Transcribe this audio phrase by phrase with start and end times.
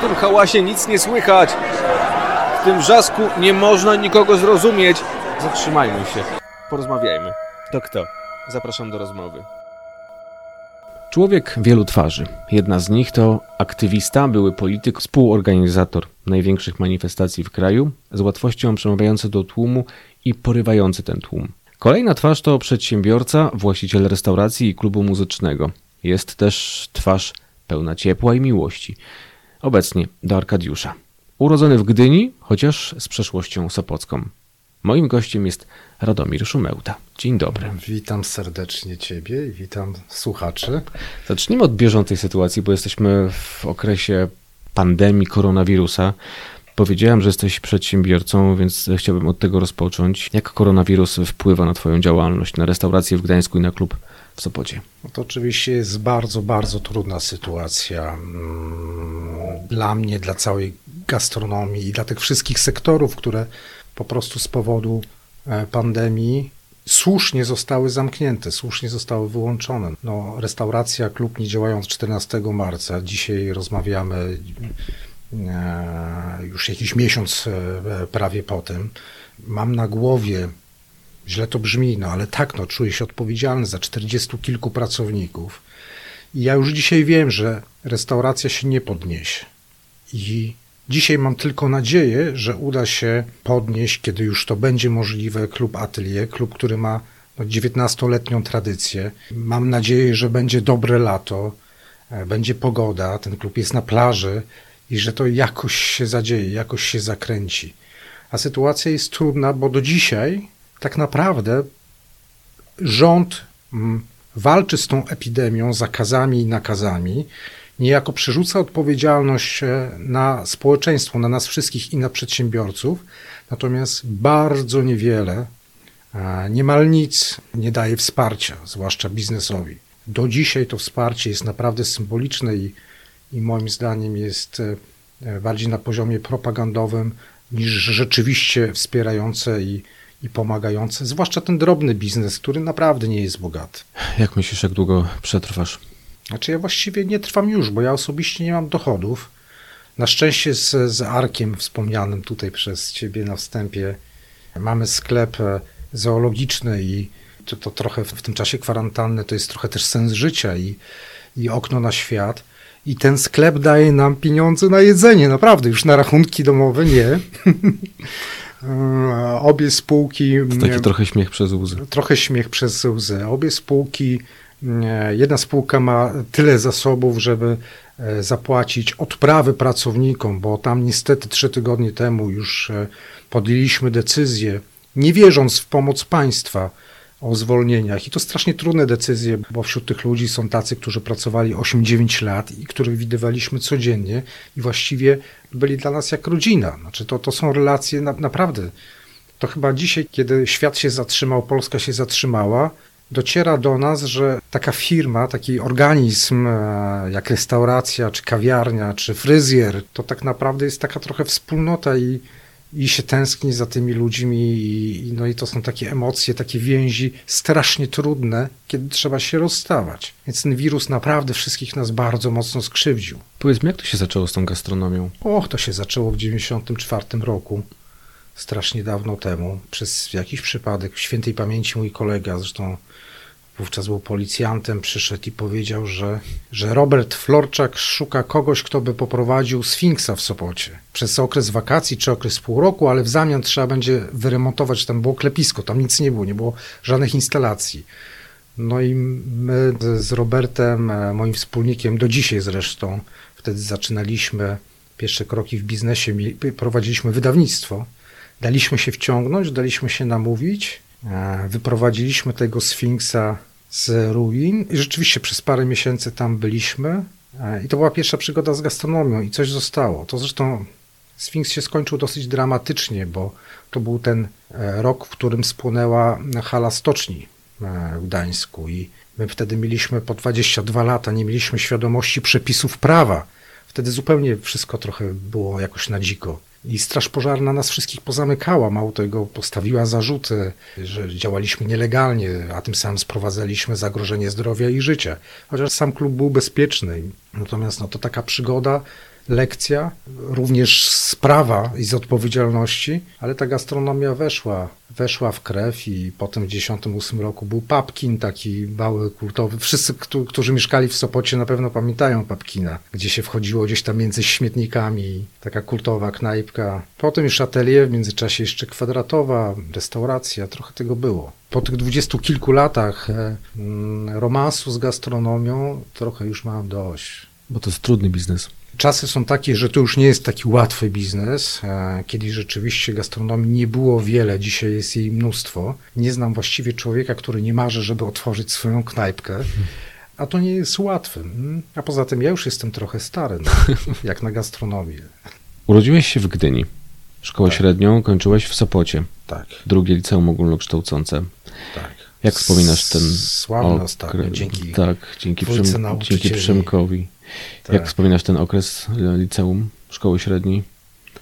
[0.00, 1.50] W tym hałasie nic nie słychać.
[2.60, 4.96] W tym wrzasku nie można nikogo zrozumieć.
[5.42, 6.22] Zatrzymajmy się.
[6.70, 7.32] Porozmawiajmy.
[7.72, 8.04] To kto?
[8.48, 9.42] Zapraszam do rozmowy.
[11.10, 12.26] Człowiek wielu twarzy.
[12.52, 19.28] Jedna z nich to aktywista, były polityk, współorganizator największych manifestacji w kraju, z łatwością przemawiający
[19.28, 19.84] do tłumu
[20.24, 21.48] i porywający ten tłum.
[21.78, 25.70] Kolejna twarz to przedsiębiorca, właściciel restauracji i klubu muzycznego.
[26.02, 27.32] Jest też twarz
[27.66, 28.96] pełna ciepła i miłości.
[29.62, 30.94] Obecnie do Arkadiusza.
[31.38, 34.28] Urodzony w Gdyni, chociaż z przeszłością sopocką.
[34.82, 35.66] Moim gościem jest
[36.00, 36.94] Radomir Szumełta.
[37.18, 37.70] Dzień dobry.
[37.88, 40.80] Witam serdecznie Ciebie i witam słuchaczy.
[41.28, 44.28] Zacznijmy od bieżącej sytuacji, bo jesteśmy w okresie
[44.74, 46.12] pandemii koronawirusa.
[46.74, 50.30] Powiedziałem, że jesteś przedsiębiorcą, więc chciałbym od tego rozpocząć.
[50.32, 53.96] Jak koronawirus wpływa na Twoją działalność, na restaurację w Gdańsku i na klub
[54.36, 54.80] w Sopocie?
[55.04, 60.74] No to oczywiście jest bardzo, bardzo trudna sytuacja mm, dla mnie, dla całej
[61.08, 63.46] gastronomii i dla tych wszystkich sektorów, które
[63.94, 65.02] po prostu z powodu
[65.46, 66.50] e, pandemii
[66.88, 69.92] słusznie zostały zamknięte, słusznie zostały wyłączone.
[70.04, 73.00] No, restauracja, klub nie działają od 14 marca.
[73.00, 74.38] Dzisiaj rozmawiamy
[75.32, 78.90] e, już jakiś miesiąc e, prawie po tym.
[79.46, 80.48] Mam na głowie,
[81.30, 85.62] źle to brzmi, no ale tak, no, czuję się odpowiedzialny za 40 kilku pracowników.
[86.34, 89.46] I ja już dzisiaj wiem, że restauracja się nie podniesie.
[90.12, 90.54] I
[90.90, 96.28] Dzisiaj mam tylko nadzieję, że uda się podnieść, kiedy już to będzie możliwe, klub Atelier,
[96.28, 97.00] klub, który ma
[97.38, 99.10] 19-letnią no, tradycję.
[99.30, 101.52] Mam nadzieję, że będzie dobre lato,
[102.10, 104.42] e, będzie pogoda, ten klub jest na plaży
[104.90, 107.74] i że to jakoś się zadzieje, jakoś się zakręci.
[108.30, 110.48] A sytuacja jest trudna, bo do dzisiaj
[110.80, 111.62] tak naprawdę
[112.78, 113.42] rząd
[113.72, 114.02] mm,
[114.36, 117.26] walczy z tą epidemią, zakazami i nakazami
[117.78, 123.04] niejako przerzuca odpowiedzialność e, na społeczeństwo, na nas wszystkich i na przedsiębiorców,
[123.50, 125.46] natomiast bardzo niewiele,
[126.50, 129.76] niemal nic nie daje wsparcia, zwłaszcza biznesowi.
[130.06, 132.74] Do dzisiaj to wsparcie jest naprawdę symboliczne i,
[133.32, 134.62] i moim zdaniem jest
[135.22, 137.14] e, bardziej na poziomie propagandowym
[137.52, 139.82] niż rzeczywiście wspierające i,
[140.22, 143.80] i pomagające, zwłaszcza ten drobny biznes, który naprawdę nie jest bogaty.
[144.18, 145.78] Jak myślisz, jak długo przetrwasz
[146.30, 149.30] znaczy ja właściwie nie trwam już, bo ja osobiście nie mam dochodów.
[149.98, 153.94] Na szczęście z, z Arkiem wspomnianym tutaj przez ciebie na wstępie
[154.56, 155.60] mamy sklep e,
[155.92, 157.08] zoologiczny i
[157.46, 160.76] to, to trochę w, w tym czasie kwarantanny to jest trochę też sens życia i,
[161.36, 162.42] i okno na świat.
[162.86, 167.08] I ten sklep daje nam pieniądze na jedzenie, naprawdę, już na rachunki domowe nie.
[168.62, 170.34] E, obie spółki.
[170.60, 171.76] To taki trochę śmiech przez łzy.
[171.90, 173.26] Trochę śmiech przez łzy.
[173.26, 174.20] Obie spółki
[175.10, 177.56] jedna spółka ma tyle zasobów, żeby
[177.98, 182.86] e, zapłacić odprawy pracownikom, bo tam niestety trzy tygodnie temu już e,
[183.30, 184.60] podjęliśmy decyzję,
[184.96, 186.70] nie wierząc w pomoc państwa,
[187.20, 188.06] o zwolnieniach.
[188.06, 192.52] I to strasznie trudne decyzje, bo wśród tych ludzi są tacy, którzy pracowali 8-9 lat
[192.58, 194.22] i których widywaliśmy codziennie
[194.56, 195.18] i właściwie
[195.52, 196.76] byli dla nas jak rodzina.
[196.80, 198.70] Znaczy to, to są relacje na, naprawdę.
[199.38, 202.70] To chyba dzisiaj, kiedy świat się zatrzymał, Polska się zatrzymała,
[203.10, 209.82] dociera do nas, że taka firma, taki organizm e, jak restauracja, czy kawiarnia, czy fryzjer,
[209.92, 212.20] to tak naprawdę jest taka trochę wspólnota i,
[212.72, 217.12] i się tęskni za tymi ludźmi i, no i to są takie emocje, takie więzi
[217.26, 220.14] strasznie trudne, kiedy trzeba się rozstawać.
[220.26, 223.18] Więc ten wirus naprawdę wszystkich nas bardzo mocno skrzywdził.
[223.38, 225.10] Powiedz mi, jak to się zaczęło z tą gastronomią?
[225.20, 227.62] Och, to się zaczęło w 1994 roku
[228.34, 232.76] strasznie dawno temu, przez jakiś przypadek, w świętej pamięci mój kolega, zresztą
[233.60, 236.20] wówczas był policjantem, przyszedł i powiedział, że,
[236.52, 242.12] że Robert Florczak szuka kogoś, kto by poprowadził Sfinksa w Sopocie przez okres wakacji czy
[242.12, 246.12] okres pół roku, ale w zamian trzeba będzie wyremontować, tam było klepisko, tam nic nie
[246.12, 247.86] było, nie było żadnych instalacji.
[248.58, 253.00] No i my z Robertem, e, moim wspólnikiem, do dzisiaj zresztą,
[253.36, 254.56] wtedy zaczynaliśmy
[254.96, 256.14] pierwsze kroki w biznesie,
[256.56, 257.86] prowadziliśmy wydawnictwo.
[258.40, 263.38] Daliśmy się wciągnąć, daliśmy się namówić, e, wyprowadziliśmy tego Sfinksa
[263.70, 267.04] z ruin i rzeczywiście przez parę miesięcy tam byliśmy
[267.40, 270.04] e, i to była pierwsza przygoda z gastronomią i coś zostało.
[270.04, 270.64] To zresztą
[271.16, 273.34] Sfinks się skończył dosyć dramatycznie, bo
[273.70, 277.28] to był ten e, rok, w którym spłonęła hala stoczni
[278.00, 283.26] w Gdańsku i my wtedy mieliśmy po 22 lata, nie mieliśmy świadomości przepisów prawa.
[283.70, 286.40] Wtedy zupełnie wszystko trochę było jakoś na dziko.
[286.64, 292.74] I Straż Pożarna nas wszystkich pozamykała, mało tego postawiła zarzuty, że działaliśmy nielegalnie, a tym
[292.74, 295.16] samym sprowadzaliśmy zagrożenie zdrowia i życia.
[295.48, 297.02] Chociaż sam klub był bezpieczny.
[297.34, 298.80] Natomiast no, to taka przygoda
[299.28, 306.12] lekcja, również z prawa i z odpowiedzialności, ale ta gastronomia weszła, weszła w krew i
[306.18, 309.58] potem w 1998 roku był Papkin, taki mały kultowy.
[309.58, 309.94] Wszyscy,
[310.28, 315.24] którzy mieszkali w Sopocie na pewno pamiętają Papkina, gdzie się wchodziło gdzieś tam między śmietnikami,
[315.40, 316.82] taka kultowa knajpka.
[316.98, 321.32] Potem już atelier, w międzyczasie jeszcze kwadratowa, restauracja, trochę tego było.
[321.50, 327.26] Po tych dwudziestu kilku latach e, mm, romansu z gastronomią trochę już mam dość.
[327.50, 328.50] Bo to jest trudny biznes.
[328.80, 331.60] Czasy są takie, że to już nie jest taki łatwy biznes.
[331.64, 335.74] E, Kiedyś rzeczywiście gastronomii nie było wiele, dzisiaj jest jej mnóstwo.
[335.96, 339.38] Nie znam właściwie człowieka, który nie marzy, żeby otworzyć swoją knajpkę.
[340.16, 341.20] A to nie jest łatwe.
[341.20, 341.62] Mm.
[341.74, 343.50] A poza tym ja już jestem trochę stary, no,
[344.04, 344.98] jak na gastronomię.
[345.66, 346.64] Urodziłeś się w Gdyni.
[347.22, 347.58] Szkołę tak.
[347.58, 349.02] średnią kończyłeś w Sopocie.
[349.26, 349.46] Tak.
[349.66, 351.22] Drugie liceum ogólnokształcące.
[351.74, 351.90] Tak.
[352.22, 357.08] Jak wspominasz ten Sławny ostatnio, dzięki Tak, dzięki, Przem, dzięki.
[357.62, 357.74] Tak.
[357.74, 358.86] Jak wspominasz ten okres
[359.16, 360.62] liceum, szkoły średniej?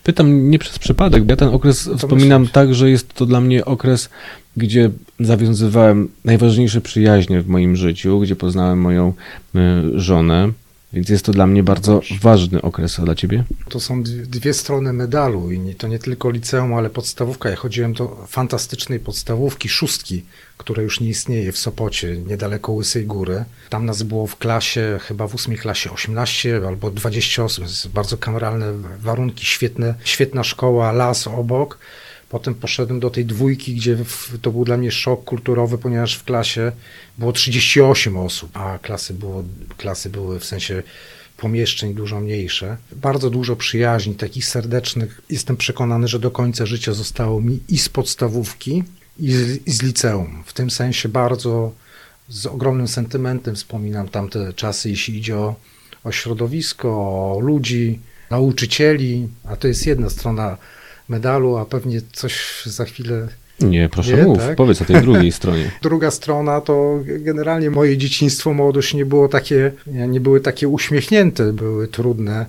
[0.04, 2.54] Pytam nie przez przypadek, bo ja ten okres wspominam myślisz?
[2.54, 4.08] tak, że jest to dla mnie okres,
[4.56, 4.90] gdzie
[5.20, 9.12] zawiązywałem najważniejsze przyjaźnie w moim życiu, gdzie poznałem moją
[9.54, 9.58] y,
[10.00, 10.52] żonę,
[10.92, 13.44] więc jest to dla mnie bardzo ważny okres, a dla ciebie?
[13.68, 17.50] To są dwie strony medalu i to nie tylko liceum, ale podstawówka.
[17.50, 20.24] Ja chodziłem do fantastycznej podstawówki, szóstki,
[20.56, 23.44] która już nie istnieje w Sopocie, niedaleko Łysej Góry.
[23.70, 27.64] Tam nas było w klasie, chyba w ósmej klasie 18 albo 20 osób.
[27.94, 31.78] Bardzo kameralne warunki, świetne, świetna szkoła, las obok.
[32.28, 33.96] Potem poszedłem do tej dwójki, gdzie
[34.42, 36.72] to był dla mnie szok kulturowy, ponieważ w klasie
[37.18, 39.44] było 38 osób, a klasy, było,
[39.76, 40.82] klasy były w sensie
[41.36, 42.76] pomieszczeń dużo mniejsze.
[42.92, 45.20] Bardzo dużo przyjaźni, takich serdecznych.
[45.30, 48.84] Jestem przekonany, że do końca życia zostało mi i z podstawówki,
[49.18, 50.42] i z, i z liceum.
[50.46, 51.72] W tym sensie bardzo
[52.28, 55.54] z ogromnym sentymentem wspominam tamte czasy, jeśli idzie o,
[56.04, 60.56] o środowisko, o ludzi, nauczycieli, a to jest jedna strona
[61.08, 63.28] medalu, a pewnie coś za chwilę.
[63.60, 64.56] Nie, proszę nie, mów, tak?
[64.56, 65.70] powiedz o tej drugiej stronie.
[65.82, 71.88] Druga strona to generalnie moje dzieciństwo, młodość nie było takie, nie były takie uśmiechnięte, były
[71.88, 72.46] trudne.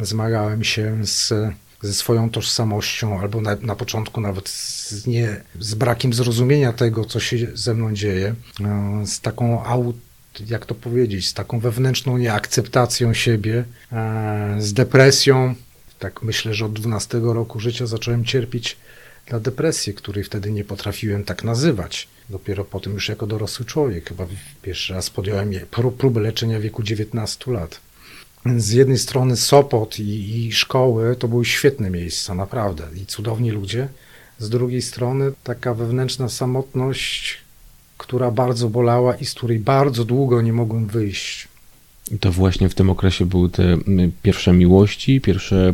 [0.00, 1.32] Zmagałem się z,
[1.82, 7.20] ze swoją tożsamością, albo na, na początku nawet z, nie, z brakiem zrozumienia tego, co
[7.20, 9.96] się ze mną dzieje, e, z taką aut
[10.48, 15.54] jak to powiedzieć, z taką wewnętrzną nieakceptacją siebie, e, z depresją,
[15.98, 18.76] tak myślę, że od 12 roku życia zacząłem cierpieć
[19.30, 22.08] na depresję, której wtedy nie potrafiłem tak nazywać.
[22.30, 24.26] Dopiero potem już jako dorosły człowiek, chyba
[24.62, 25.52] pierwszy raz podjąłem
[25.98, 27.80] próbę leczenia w wieku 19 lat.
[28.56, 33.88] Z jednej strony Sopot i, i szkoły to były świetne miejsca, naprawdę, i cudowni ludzie.
[34.38, 37.38] Z drugiej strony taka wewnętrzna samotność,
[37.98, 41.48] która bardzo bolała i z której bardzo długo nie mogłem wyjść.
[42.20, 43.78] To właśnie w tym okresie były te
[44.22, 45.72] pierwsze miłości, pierwsze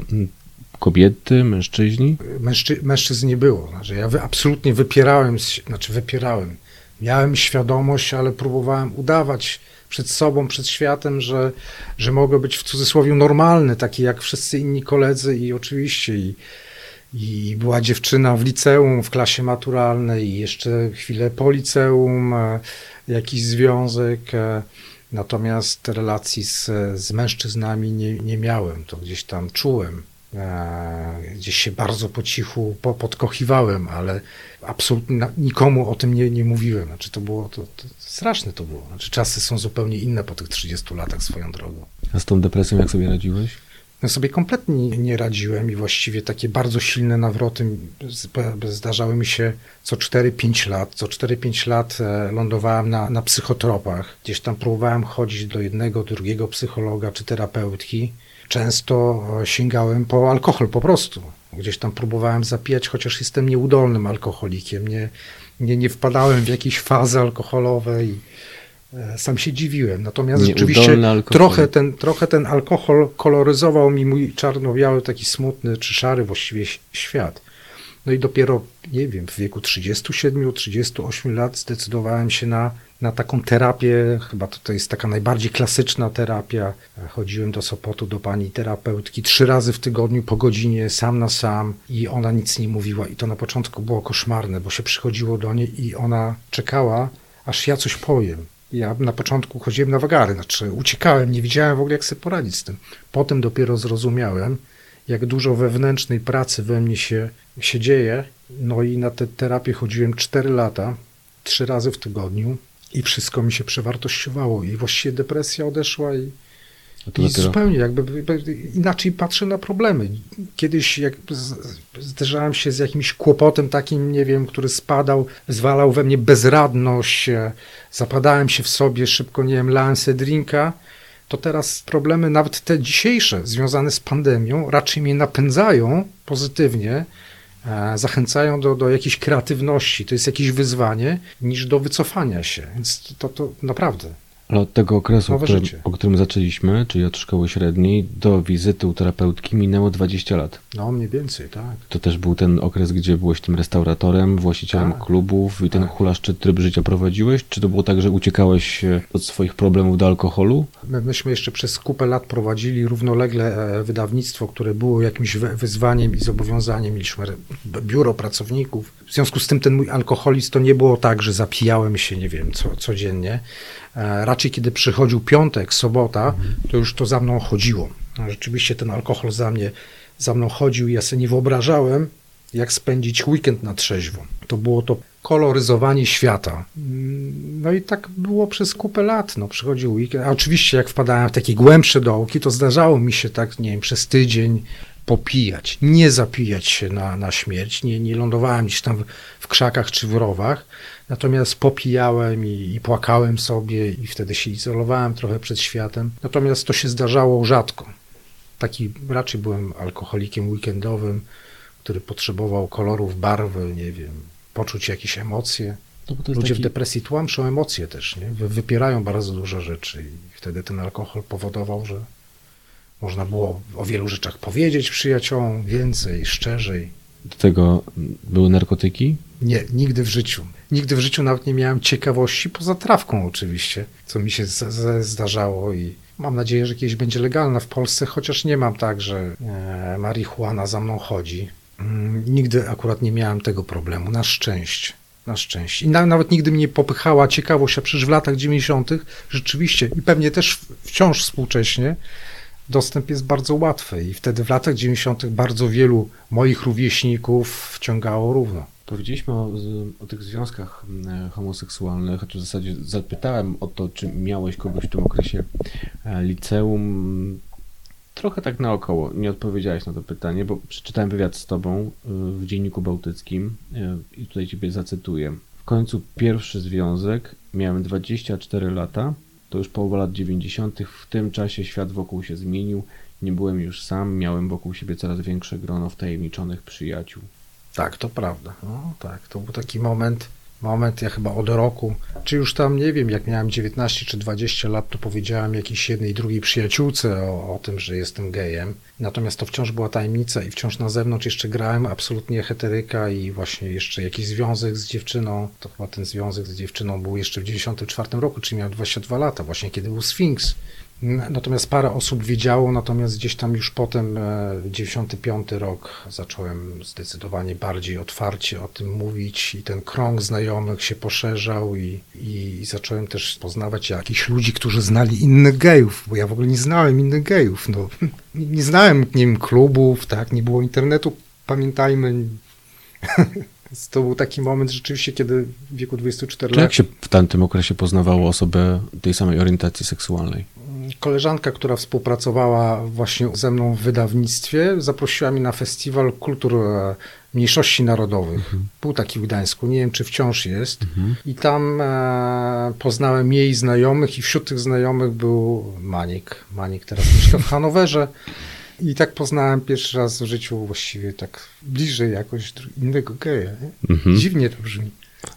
[0.79, 2.17] kobiety, mężczyźni?
[2.41, 3.69] Mężczy, mężczyzn nie było.
[3.69, 5.37] Znaczy, ja wy, absolutnie wypierałem,
[5.67, 6.56] znaczy wypierałem.
[7.00, 11.53] Miałem świadomość, ale próbowałem udawać przed sobą, przed światem, że,
[11.99, 16.35] że mogę być w cudzysłowie normalny, taki jak wszyscy inni koledzy i oczywiście i,
[17.15, 22.61] i była dziewczyna w liceum, w klasie maturalnej i jeszcze chwilę po liceum, e,
[23.09, 24.21] jakiś związek.
[25.12, 30.03] Natomiast relacji z, z mężczyznami nie, nie miałem, to gdzieś tam czułem.
[30.35, 34.21] E, gdzieś się bardzo po cichu po, podkochiwałem, ale
[34.62, 36.87] absolutnie nikomu o tym nie, nie mówiłem.
[36.88, 38.87] Znaczy to było, to, to straszne to było.
[38.88, 41.87] Znaczy czasy są zupełnie inne po tych 30 latach swoją drogą.
[42.12, 43.70] A z tą depresją jak sobie radziłeś?
[44.02, 47.66] Ja sobie kompletnie nie radziłem i właściwie takie bardzo silne nawroty
[48.64, 49.52] zdarzały mi się
[49.83, 50.95] co 4-5 lat.
[50.95, 54.16] Co 4-5 lat e, lądowałem na, na psychotropach.
[54.25, 58.12] Gdzieś tam próbowałem chodzić do jednego, drugiego psychologa czy terapeutki.
[58.49, 61.23] Często e, sięgałem po alkohol po prostu.
[61.52, 64.88] Gdzieś tam próbowałem zapijać, chociaż jestem nieudolnym alkoholikiem.
[64.88, 65.09] Nie,
[65.61, 68.19] nie, nie wpadałem w jakieś fazy alkoholowe i
[69.16, 70.02] sam się dziwiłem.
[70.02, 70.97] Natomiast rzeczywiście
[71.30, 77.42] trochę ten, trochę ten alkohol koloryzował mi mój czarno-biały, taki smutny czy szary właściwie świat.
[78.06, 82.70] No i dopiero, nie wiem, w wieku 37-38 lat zdecydowałem się na,
[83.00, 84.18] na taką terapię.
[84.30, 86.73] Chyba to, to jest taka najbardziej klasyczna terapia.
[87.09, 91.75] Chodziłem do Sopotu do pani terapeutki trzy razy w tygodniu po godzinie, sam na sam,
[91.88, 93.06] i ona nic nie mówiła.
[93.06, 97.09] I to na początku było koszmarne, bo się przychodziło do niej i ona czekała,
[97.47, 98.47] aż ja coś powiem.
[98.73, 102.57] Ja na początku chodziłem na wagary, znaczy uciekałem, nie wiedziałem w ogóle, jak sobie poradzić
[102.57, 102.77] z tym.
[103.12, 104.57] Potem dopiero zrozumiałem,
[105.09, 108.25] jak dużo wewnętrznej pracy we mnie się, się dzieje.
[108.61, 110.97] No i na tę terapię chodziłem 4 lata,
[111.45, 112.57] trzy razy w tygodniu
[112.95, 114.65] i wszystko mi się przewartościowało.
[114.65, 116.31] I właściwie depresja odeszła i,
[117.07, 117.42] I dopiero...
[117.42, 118.23] zupełnie jakby
[118.75, 120.09] inaczej patrzę na problemy.
[120.57, 121.14] Kiedyś jak
[122.00, 127.52] zderzałem się z jakimś kłopotem takim, nie wiem, który spadał, zwalał we mnie bezradność, e,
[127.92, 130.73] zapadałem się w sobie, szybko, nie wiem, lałem drinka,
[131.28, 137.04] to teraz problemy, nawet te dzisiejsze, związane z pandemią, raczej mnie napędzają pozytywnie,
[137.66, 142.66] e, zachęcają do, do jakiejś kreatywności, to jest jakieś wyzwanie, niż do wycofania się.
[142.75, 144.09] Więc to, to naprawdę
[144.50, 148.87] ale od tego okresu, o którym, o którym, zaczęliśmy, czyli od szkoły średniej, do wizyty
[148.87, 150.59] u terapeutki minęło 20 lat.
[150.75, 151.76] No, mniej więcej, tak.
[151.88, 155.04] To też był ten okres, gdzie byłeś tym restauratorem, właścicielem tak.
[155.04, 155.90] klubów i ten tak.
[155.90, 157.45] hulaszczy tryb życia prowadziłeś?
[157.49, 160.66] Czy to było tak, że uciekałeś e, od swoich problemów do alkoholu?
[160.88, 166.19] My, myśmy jeszcze przez kupę lat prowadzili równolegle e, wydawnictwo, które było jakimś wyzwaniem i
[166.19, 166.92] zobowiązaniem.
[166.92, 167.25] Mieliśmy
[167.66, 168.92] biuro pracowników.
[169.07, 172.28] W związku z tym ten mój alkoholizm to nie było tak, że zapijałem się, nie
[172.28, 173.40] wiem, co, codziennie
[174.25, 176.35] raczej kiedy przychodził piątek, sobota,
[176.70, 177.88] to już to za mną chodziło.
[178.28, 179.70] Rzeczywiście ten alkohol za mnie,
[180.18, 182.09] za mną chodził i ja sobie nie wyobrażałem,
[182.54, 184.26] jak spędzić weekend na trzeźwo.
[184.47, 186.64] To było to koloryzowanie świata.
[186.76, 189.37] Mm, no i tak było przez kupę lat.
[189.37, 190.25] No, przychodził weekend.
[190.25, 193.80] A oczywiście, jak wpadałem w takie głębsze dołki, to zdarzało mi się tak, nie wiem,
[193.80, 194.62] przez tydzień
[195.06, 197.82] popijać, nie zapijać się na, na śmierć.
[197.82, 199.04] Nie, nie lądowałem gdzieś tam w,
[199.40, 200.64] w krzakach czy w rowach,
[201.11, 206.11] Natomiast popijałem i, i, płakałem sobie i wtedy się izolowałem trochę przed światem.
[206.23, 207.87] Natomiast to się zdarzało rzadko.
[208.59, 211.21] Taki raczej byłem alkoholikiem weekendowym,
[211.85, 214.12] który potrzebował kolorów, barwy, nie wiem,
[214.55, 215.76] poczuć jakieś emocje.
[216.11, 216.55] No Ludzie taki...
[216.55, 218.31] w depresji tłamszą emocje też, nie?
[218.31, 222.00] wypierają bardzo dużo rzeczy i wtedy ten alkohol powodował, że
[223.02, 227.00] można było o wielu rzeczach powiedzieć przyjaciołom więcej, szczerzej.
[227.25, 227.83] Do tego
[228.25, 229.17] były narkotyki?
[229.43, 230.47] Nie, nigdy w życiu.
[230.71, 234.47] Nigdy w życiu nawet nie miałem ciekawości, poza trawką oczywiście, co mi się
[235.00, 239.37] zdarzało i mam nadzieję, że kiedyś będzie legalna w Polsce, chociaż nie mam tak, że
[239.41, 241.49] e, marihuana za mną chodzi.
[241.79, 244.93] Mm, nigdy akurat nie miałem tego problemu, na szczęście.
[245.27, 245.87] Na szczęście.
[245.87, 248.91] I na, nawet nigdy mnie popychała ciekawość, a przecież w latach 90.
[249.31, 251.97] rzeczywiście i pewnie też wciąż współcześnie
[252.71, 255.27] dostęp jest bardzo łatwy i wtedy w latach 90.
[255.27, 258.67] bardzo wielu moich rówieśników wciągało równo.
[258.87, 259.50] Powiedzieliśmy o,
[260.00, 264.89] o, tych związkach mm, homoseksualnych, czy w zasadzie zapytałem o to, czy miałeś kogoś w
[264.89, 265.45] tym okresie
[266.05, 267.41] e, liceum.
[268.15, 272.09] Trochę tak naokoło, nie odpowiedziałeś na to pytanie, bo przeczytałem wywiad z tobą e,
[272.39, 275.33] w Dzienniku Bałtyckim e, i tutaj ciebie zacytuję.
[275.59, 279.15] W końcu pierwszy związek, miałem 24 lata,
[279.50, 280.78] to już połowa lat 90.
[281.02, 282.83] W tym czasie świat wokół się zmienił,
[283.23, 287.23] nie byłem już sam, miałem wokół siebie coraz większe grono wtajemniczonych przyjaciół.
[287.75, 288.54] Tak, to prawda.
[288.62, 290.28] No, tak, to był taki moment,
[290.62, 294.69] moment, ja chyba od roku, czy już tam, nie wiem, jak miałem 19 czy 20
[294.69, 298.75] lat, to powiedziałem jakiejś jednej, drugiej przyjaciółce o, o tym, że jestem gejem.
[299.00, 303.69] Natomiast to wciąż była tajemnica i wciąż na zewnątrz jeszcze grałem absolutnie heteryka i właśnie
[303.69, 305.49] jeszcze jakiś związek z dziewczyną.
[305.61, 309.45] To chyba ten związek z dziewczyną był jeszcze w 94 roku, czyli miałem 22 lata,
[309.45, 310.55] właśnie kiedy był Sphinx.
[311.02, 314.19] Natomiast parę osób wiedziało, natomiast gdzieś tam już potem,
[314.66, 320.95] 95 e, rok, zacząłem zdecydowanie bardziej otwarcie o tym mówić i ten krąg znajomych się
[320.95, 326.33] poszerzał i, i zacząłem też poznawać jakichś ludzi, którzy znali innych gejów, bo ja w
[326.33, 327.69] ogóle nie znałem innych gejów.
[327.69, 327.88] No,
[328.35, 331.16] nie znałem, nie wiem, klubów, tak, nie było internetu,
[331.47, 332.25] pamiętajmy.
[333.90, 336.62] To był taki moment rzeczywiście, kiedy w wieku 24 lat.
[336.62, 340.45] Jak się w tamtym okresie poznawało osobę tej samej orientacji seksualnej?
[341.00, 346.95] Koleżanka, która współpracowała właśnie ze mną w wydawnictwie, zaprosiła mnie na festiwal kultur e,
[347.35, 348.38] mniejszości narodowych.
[348.38, 348.69] Mhm.
[348.83, 350.83] Był taki w Gdańsku, nie wiem czy wciąż jest.
[350.83, 351.14] Mhm.
[351.26, 356.37] I tam e, poznałem jej znajomych i wśród tych znajomych był Manik.
[356.54, 358.09] Manik teraz mieszka w Hanowerze.
[358.80, 362.52] I tak poznałem pierwszy raz w życiu właściwie tak bliżej jakoś
[362.83, 363.50] innego geja.
[363.90, 364.16] Mhm.
[364.16, 364.90] Dziwnie to brzmi.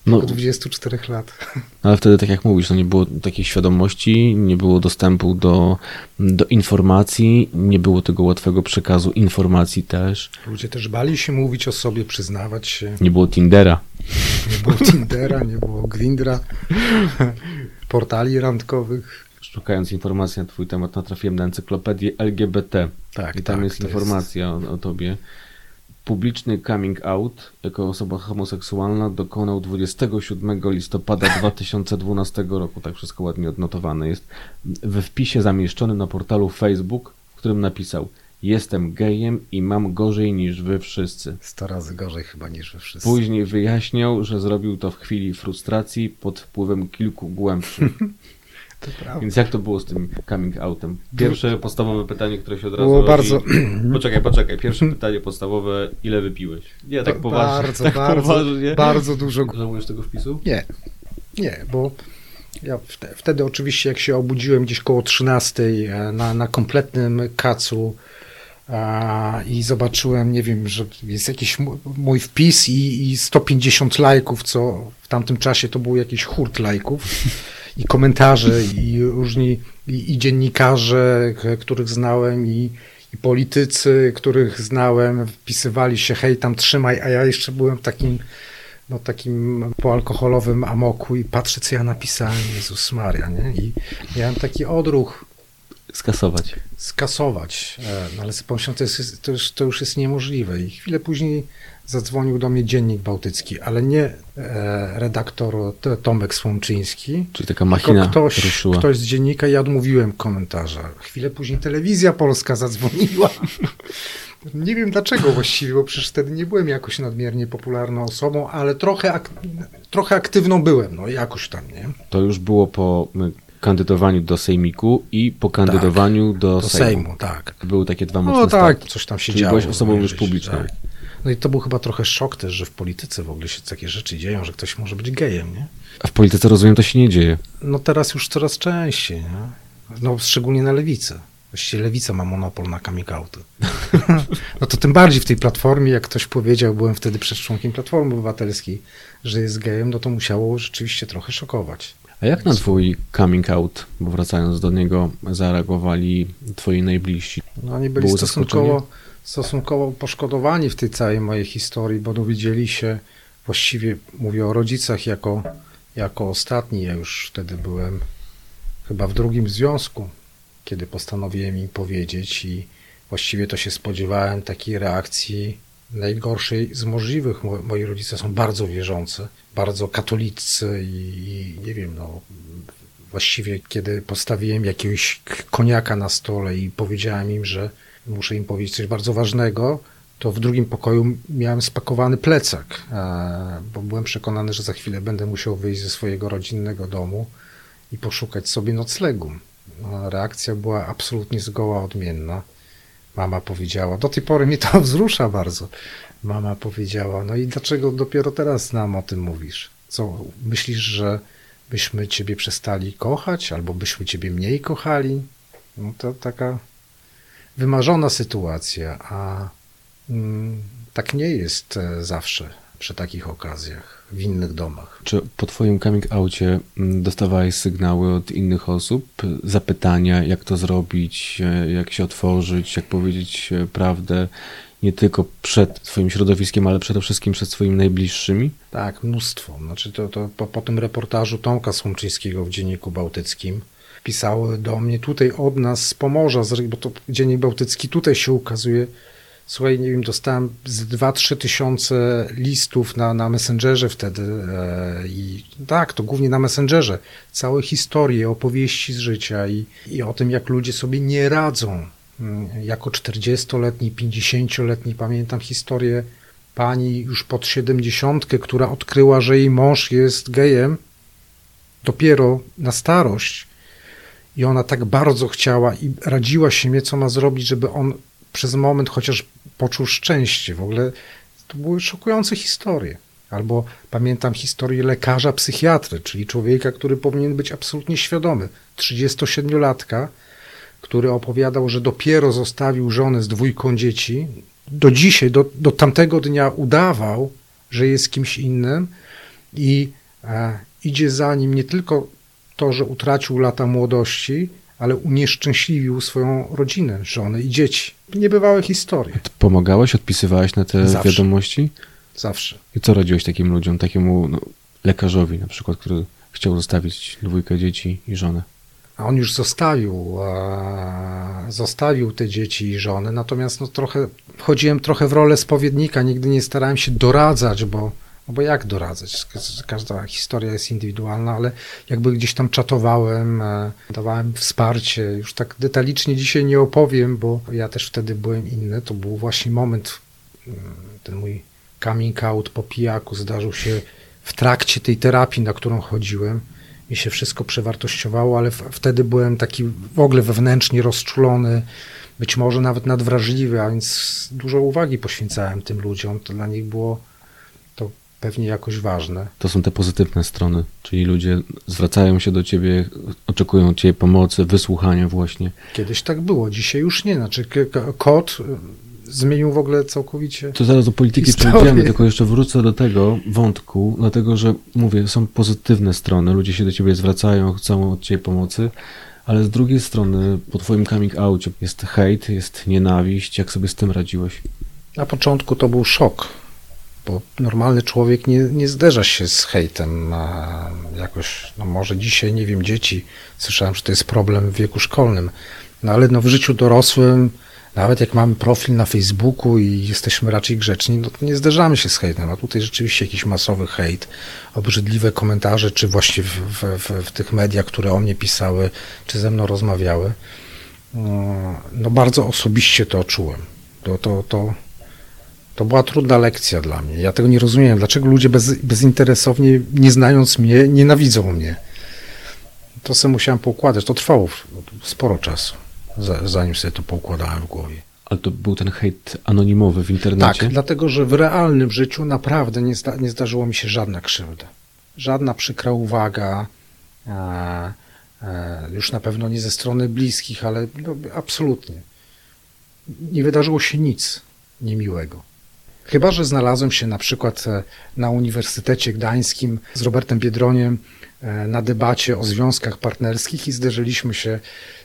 [0.06, 1.34] No, od 24 lat.
[1.84, 5.78] Ale wtedy, tak jak mówisz, no nie było takiej świadomości, nie było dostępu do,
[6.20, 10.30] do informacji, nie było tego łatwego przekazu informacji też.
[10.48, 12.96] Ludzie też bali się mówić o sobie, przyznawać się.
[13.02, 13.80] Nie było Tindera.
[14.52, 16.40] Nie było Tindera, nie było Grindra,
[17.90, 19.28] portali randkowych.
[19.42, 22.90] Szukając informacji na twój temat, natrafiłem na encyklopedię LGBT.
[23.14, 24.68] Tak, I tam tak, jest informacja jest...
[24.68, 25.18] O, o tobie.
[26.06, 32.82] Publiczny coming out jako osoba homoseksualna dokonał 27 listopada 2012 roku.
[32.82, 34.28] Tak wszystko ładnie odnotowane jest.
[34.66, 38.08] We wpisie zamieszczonym na portalu Facebook, w którym napisał
[38.44, 41.38] Jestem gejem i mam gorzej niż wy wszyscy.
[41.42, 43.10] Sto razy gorzej chyba niż wy wszyscy.
[43.10, 47.92] Później wyjaśniał, że zrobił to w chwili frustracji pod wpływem kilku głębszych.
[49.22, 50.98] Więc jak to było z tym coming outem?
[51.18, 53.08] Pierwsze podstawowe pytanie, które się od razu Było rodzi.
[53.08, 53.42] bardzo-
[53.94, 54.58] Poczekaj, poczekaj.
[54.58, 56.64] Pierwsze pytanie podstawowe, ile wypiłeś?
[56.88, 57.64] Nie, tak poważnie.
[57.64, 58.76] Bardzo, tak bardzo, poważnie.
[58.76, 59.46] bardzo dużo.
[59.58, 60.40] Żałujesz tego wpisu?
[60.46, 60.66] Nie,
[61.38, 61.92] nie, bo
[62.64, 67.96] ja wte- wtedy oczywiście jak się obudziłem gdzieś koło 13 e, na, na kompletnym kacu
[69.48, 71.58] i zobaczyłem, nie wiem, że jest jakiś
[71.98, 77.04] mój wpis i, i 150 lajków, co w tamtym czasie to był jakiś hurt lajków
[77.78, 82.70] i komentarze i różni i, i dziennikarze, których znałem i,
[83.14, 88.20] i politycy, których znałem, wpisywali się hej tam trzymaj, a ja jeszcze byłem takim
[88.90, 93.54] no, takim poalkoholowym amoku i patrzę, co ja napisałem, Jezus Maria, nie?
[93.64, 93.74] I
[94.18, 95.26] miałem taki odruch
[95.94, 96.56] Skasować.
[96.84, 100.60] Skasować, e, no, ale sobie pomyślałem, to, jest, to, już, to już jest niemożliwe.
[100.60, 101.48] I chwilę później
[101.88, 104.04] zadzwonił do mnie Dziennik Bałtycki, ale nie
[104.38, 105.56] e, redaktor
[106.04, 108.78] Tomek Słomczyński, Czyli taka machina tylko ktoś, ruszyła.
[108.78, 110.90] ktoś z dziennika, ja odmówiłem komentarza.
[111.00, 113.30] Chwilę później telewizja polska zadzwoniła.
[114.54, 119.14] Nie wiem dlaczego właściwie, bo przecież wtedy nie byłem jakoś nadmiernie popularną osobą, ale trochę,
[119.14, 119.30] ak-
[119.90, 121.90] trochę aktywną byłem, no jakoś tam, nie?
[122.10, 123.08] To już było po
[123.64, 126.86] kandydowaniu do Sejmiku i po kandydowaniu do, Do Sejmu.
[127.04, 127.56] Sejmu, tak.
[127.64, 128.88] Były takie dwa mocne No tak, starty.
[128.94, 129.50] coś tam się Czyli działo.
[129.52, 130.52] byłeś osobą już publiczną.
[130.58, 130.68] tak.
[131.26, 133.90] No i to był chyba trochę szok też, że w polityce w ogóle się takie
[133.90, 135.68] rzeczy dzieją, że ktoś może być gejem, nie?
[136.00, 137.38] A w polityce rozumiem, to się nie dzieje.
[137.62, 139.98] No teraz już coraz częściej, nie?
[140.02, 141.20] No szczególnie na lewicy.
[141.52, 143.40] Właściwie lewica ma monopol na coming outy.
[144.62, 148.14] No to tym bardziej w tej platformie, jak ktoś powiedział, byłem wtedy przed członkiem Platformy
[148.14, 148.82] Obywatelskiej,
[149.24, 151.94] że jest gejem, no to musiało rzeczywiście trochę szokować.
[152.24, 157.42] A jak na twój coming out, bo wracając do niego, zareagowali twoi najbliżsi?
[157.64, 158.88] No oni byli Było stosunkowo,
[159.24, 163.00] stosunkowo poszkodowani w tej całej mojej historii, bo dowiedzieli się,
[163.46, 165.44] właściwie mówię o rodzicach jako,
[165.96, 168.00] jako ostatni, ja już wtedy byłem
[168.88, 170.10] chyba w drugim związku,
[170.66, 172.68] kiedy postanowiłem im powiedzieć i
[173.10, 175.58] właściwie to się spodziewałem takiej reakcji
[175.94, 177.44] najgorszej z możliwych.
[177.44, 182.22] Mo- Moi rodzice są bardzo wierzący, bardzo katolicy i, nie wiem, no
[183.12, 187.70] właściwie kiedy postawiłem jakiegoś koniaka na stole i powiedziałem im, że
[188.08, 189.80] muszę im powiedzieć coś bardzo ważnego,
[190.20, 195.26] to w drugim pokoju miałem spakowany plecak, e, bo byłem przekonany, że za chwilę będę
[195.26, 197.26] musiał wyjść ze swojego rodzinnego domu
[197.92, 199.32] i poszukać sobie noclegu.
[199.82, 202.42] No, reakcja była absolutnie zgoła odmienna.
[203.16, 205.68] Mama powiedziała, do tej pory mnie to wzrusza bardzo.
[206.24, 209.70] Mama powiedziała, no i dlaczego dopiero teraz nam o tym mówisz?
[209.88, 211.20] Co, myślisz, że
[211.70, 215.22] byśmy ciebie przestali kochać, albo byśmy ciebie mniej kochali?
[215.78, 216.58] No to taka
[217.58, 219.50] wymarzona sytuacja, a
[220.10, 225.02] mm, tak nie jest e, zawsze przy takich okazjach w innych domach.
[225.04, 229.06] Czy po twoim coming outie mm, dostawałeś sygnały od innych osób,
[229.44, 234.28] zapytania, jak to zrobić, e, jak się otworzyć, jak powiedzieć e, prawdę,
[234.84, 238.52] nie tylko przed swoim środowiskiem, ale przede wszystkim przed swoimi najbliższymi?
[238.72, 239.58] Tak, mnóstwo.
[239.62, 243.62] Znaczy to, to po, po tym reportażu Tomka Słomczyńskiego w Dzienniku Bałtyckim
[244.04, 248.88] pisały do mnie tutaj od nas z Pomorza, bo to Dziennik Bałtycki tutaj się ukazuje.
[249.46, 255.94] Słuchaj, nie wiem, dostałem z 2-3 tysiące listów na, na Messengerze wtedy e, i tak,
[255.94, 257.00] to głównie na Messengerze.
[257.32, 261.86] Całe historie, opowieści z życia i, i o tym, jak ludzie sobie nie radzą.
[262.20, 266.04] Mm, Jako 40-letni, 50-letni pamiętam historię
[266.56, 270.78] pani już pod 70, która odkryła, że jej mąż jest gejem
[271.84, 273.48] dopiero na starość
[274.38, 277.94] i ona tak bardzo chciała i radziła się mnie, co ma zrobić, żeby on
[278.34, 279.26] przez moment chociaż
[279.58, 280.56] poczuł szczęście.
[280.56, 280.92] W ogóle
[281.48, 282.98] to były szokujące historie.
[283.30, 288.50] Albo pamiętam historię lekarza psychiatry, czyli człowieka, który powinien być absolutnie świadomy.
[288.78, 290.08] 37-latka,
[290.82, 294.28] który opowiadał, że dopiero zostawił żonę z dwójką dzieci.
[294.68, 297.32] Do dzisiaj, do, do tamtego dnia udawał,
[297.72, 298.88] że jest kimś innym
[299.54, 299.90] i
[300.24, 302.08] e, idzie za nim nie tylko
[302.56, 304.50] to, że utracił lata młodości,
[304.84, 307.92] ale unieszczęśliwił swoją rodzinę, żonę i dzieci.
[308.16, 309.20] Niebywałe historie.
[309.24, 311.10] Ty pomagałeś, odpisywałeś na te Zawsze.
[311.10, 311.70] wiadomości?
[312.16, 312.58] Zawsze.
[312.76, 314.40] I co radziłeś takim ludziom, takiemu no,
[314.84, 318.42] lekarzowi na przykład, który chciał zostawić dwójkę dzieci i żonę?
[318.98, 325.08] A on już zostawił, e, zostawił te dzieci i żonę, natomiast no trochę, wchodziłem trochę
[325.08, 327.92] w rolę spowiednika, nigdy nie starałem się doradzać, bo,
[328.28, 329.26] no bo jak doradzać?
[329.26, 331.52] Ka- Każda historia jest indywidualna, ale
[331.90, 337.70] jakby gdzieś tam czatowałem, e, dawałem wsparcie, już tak detalicznie dzisiaj nie opowiem, bo ja
[337.70, 340.00] też wtedy byłem inny, to był właśnie moment,
[340.48, 340.60] mm,
[341.04, 341.42] ten mój
[341.84, 343.82] coming out po pijaku zdarzył się
[344.24, 346.40] w trakcie tej terapii, na którą chodziłem
[346.90, 349.64] mi się wszystko przewartościowało, ale wtedy byłem taki
[349.96, 351.62] w ogóle wewnętrznie rozczulony,
[352.20, 356.20] być może nawet nadwrażliwy, a więc dużo uwagi poświęcałem tym ludziom.
[356.20, 357.00] To dla nich było
[358.24, 359.28] pewnie jakoś ważne.
[359.40, 362.90] To są te pozytywne strony, czyli ludzie zwracają się do ciebie,
[363.28, 365.52] oczekują od ciebie pomocy, wysłuchania właśnie.
[365.74, 367.16] Kiedyś tak było, dzisiaj już nie.
[367.16, 367.46] Znaczy
[367.98, 368.38] kod
[369.06, 370.52] zmienił w ogóle całkowicie.
[370.52, 375.28] To zaraz do polityki przejdziemy, tylko jeszcze wrócę do tego wątku, dlatego że mówię, są
[375.28, 378.70] pozytywne strony, ludzie się do ciebie zwracają, chcą od ciebie pomocy,
[379.26, 383.38] ale z drugiej strony po twoim coming outie jest hejt, jest nienawiść.
[383.38, 384.42] Jak sobie z tym radziłeś?
[384.98, 386.28] Na początku to był szok,
[387.06, 390.14] bo normalny człowiek nie, nie zderza się z hejtem.
[390.98, 393.06] Jakoś, no może dzisiaj, nie wiem, dzieci,
[393.38, 395.30] słyszałem, że to jest problem w wieku szkolnym,
[395.84, 397.30] no ale no w życiu dorosłym
[397.76, 401.90] nawet jak mamy profil na Facebooku i jesteśmy raczej grzeczni, no to nie zderzamy się
[401.90, 404.08] z hejtem, a tutaj rzeczywiście jakiś masowy hejt,
[404.56, 408.70] obrzydliwe komentarze, czy właśnie w, w, w tych mediach, które o mnie pisały,
[409.08, 410.14] czy ze mną rozmawiały.
[410.94, 413.42] No, no bardzo osobiście to czułem.
[413.84, 414.54] To, to, to,
[415.56, 416.96] to była trudna lekcja dla mnie.
[416.96, 417.78] Ja tego nie rozumiem.
[417.78, 421.56] Dlaczego ludzie bez, bezinteresownie, nie znając mnie, nienawidzą mnie?
[422.84, 423.86] To sobie musiałem poukładać.
[423.86, 424.30] To trwało
[424.84, 425.56] sporo czasu
[426.26, 427.82] zanim sobie to poukładałem w głowie.
[428.06, 430.40] Ale to był ten hejt anonimowy w internecie?
[430.40, 434.46] Tak, dlatego że w realnym życiu naprawdę nie, zda, nie zdarzyło mi się żadna krzywda.
[434.98, 436.48] Żadna przykra uwaga,
[437.08, 437.74] e,
[438.22, 441.76] e, już na pewno nie ze strony bliskich, ale no, absolutnie.
[443.12, 444.22] Nie wydarzyło się nic
[444.62, 445.24] niemiłego.
[445.86, 447.64] Chyba, że znalazłem się na przykład e,
[447.98, 450.78] na Uniwersytecie Gdańskim z Robertem Biedroniem
[451.48, 454.40] na debacie o związkach partnerskich i zderzyliśmy się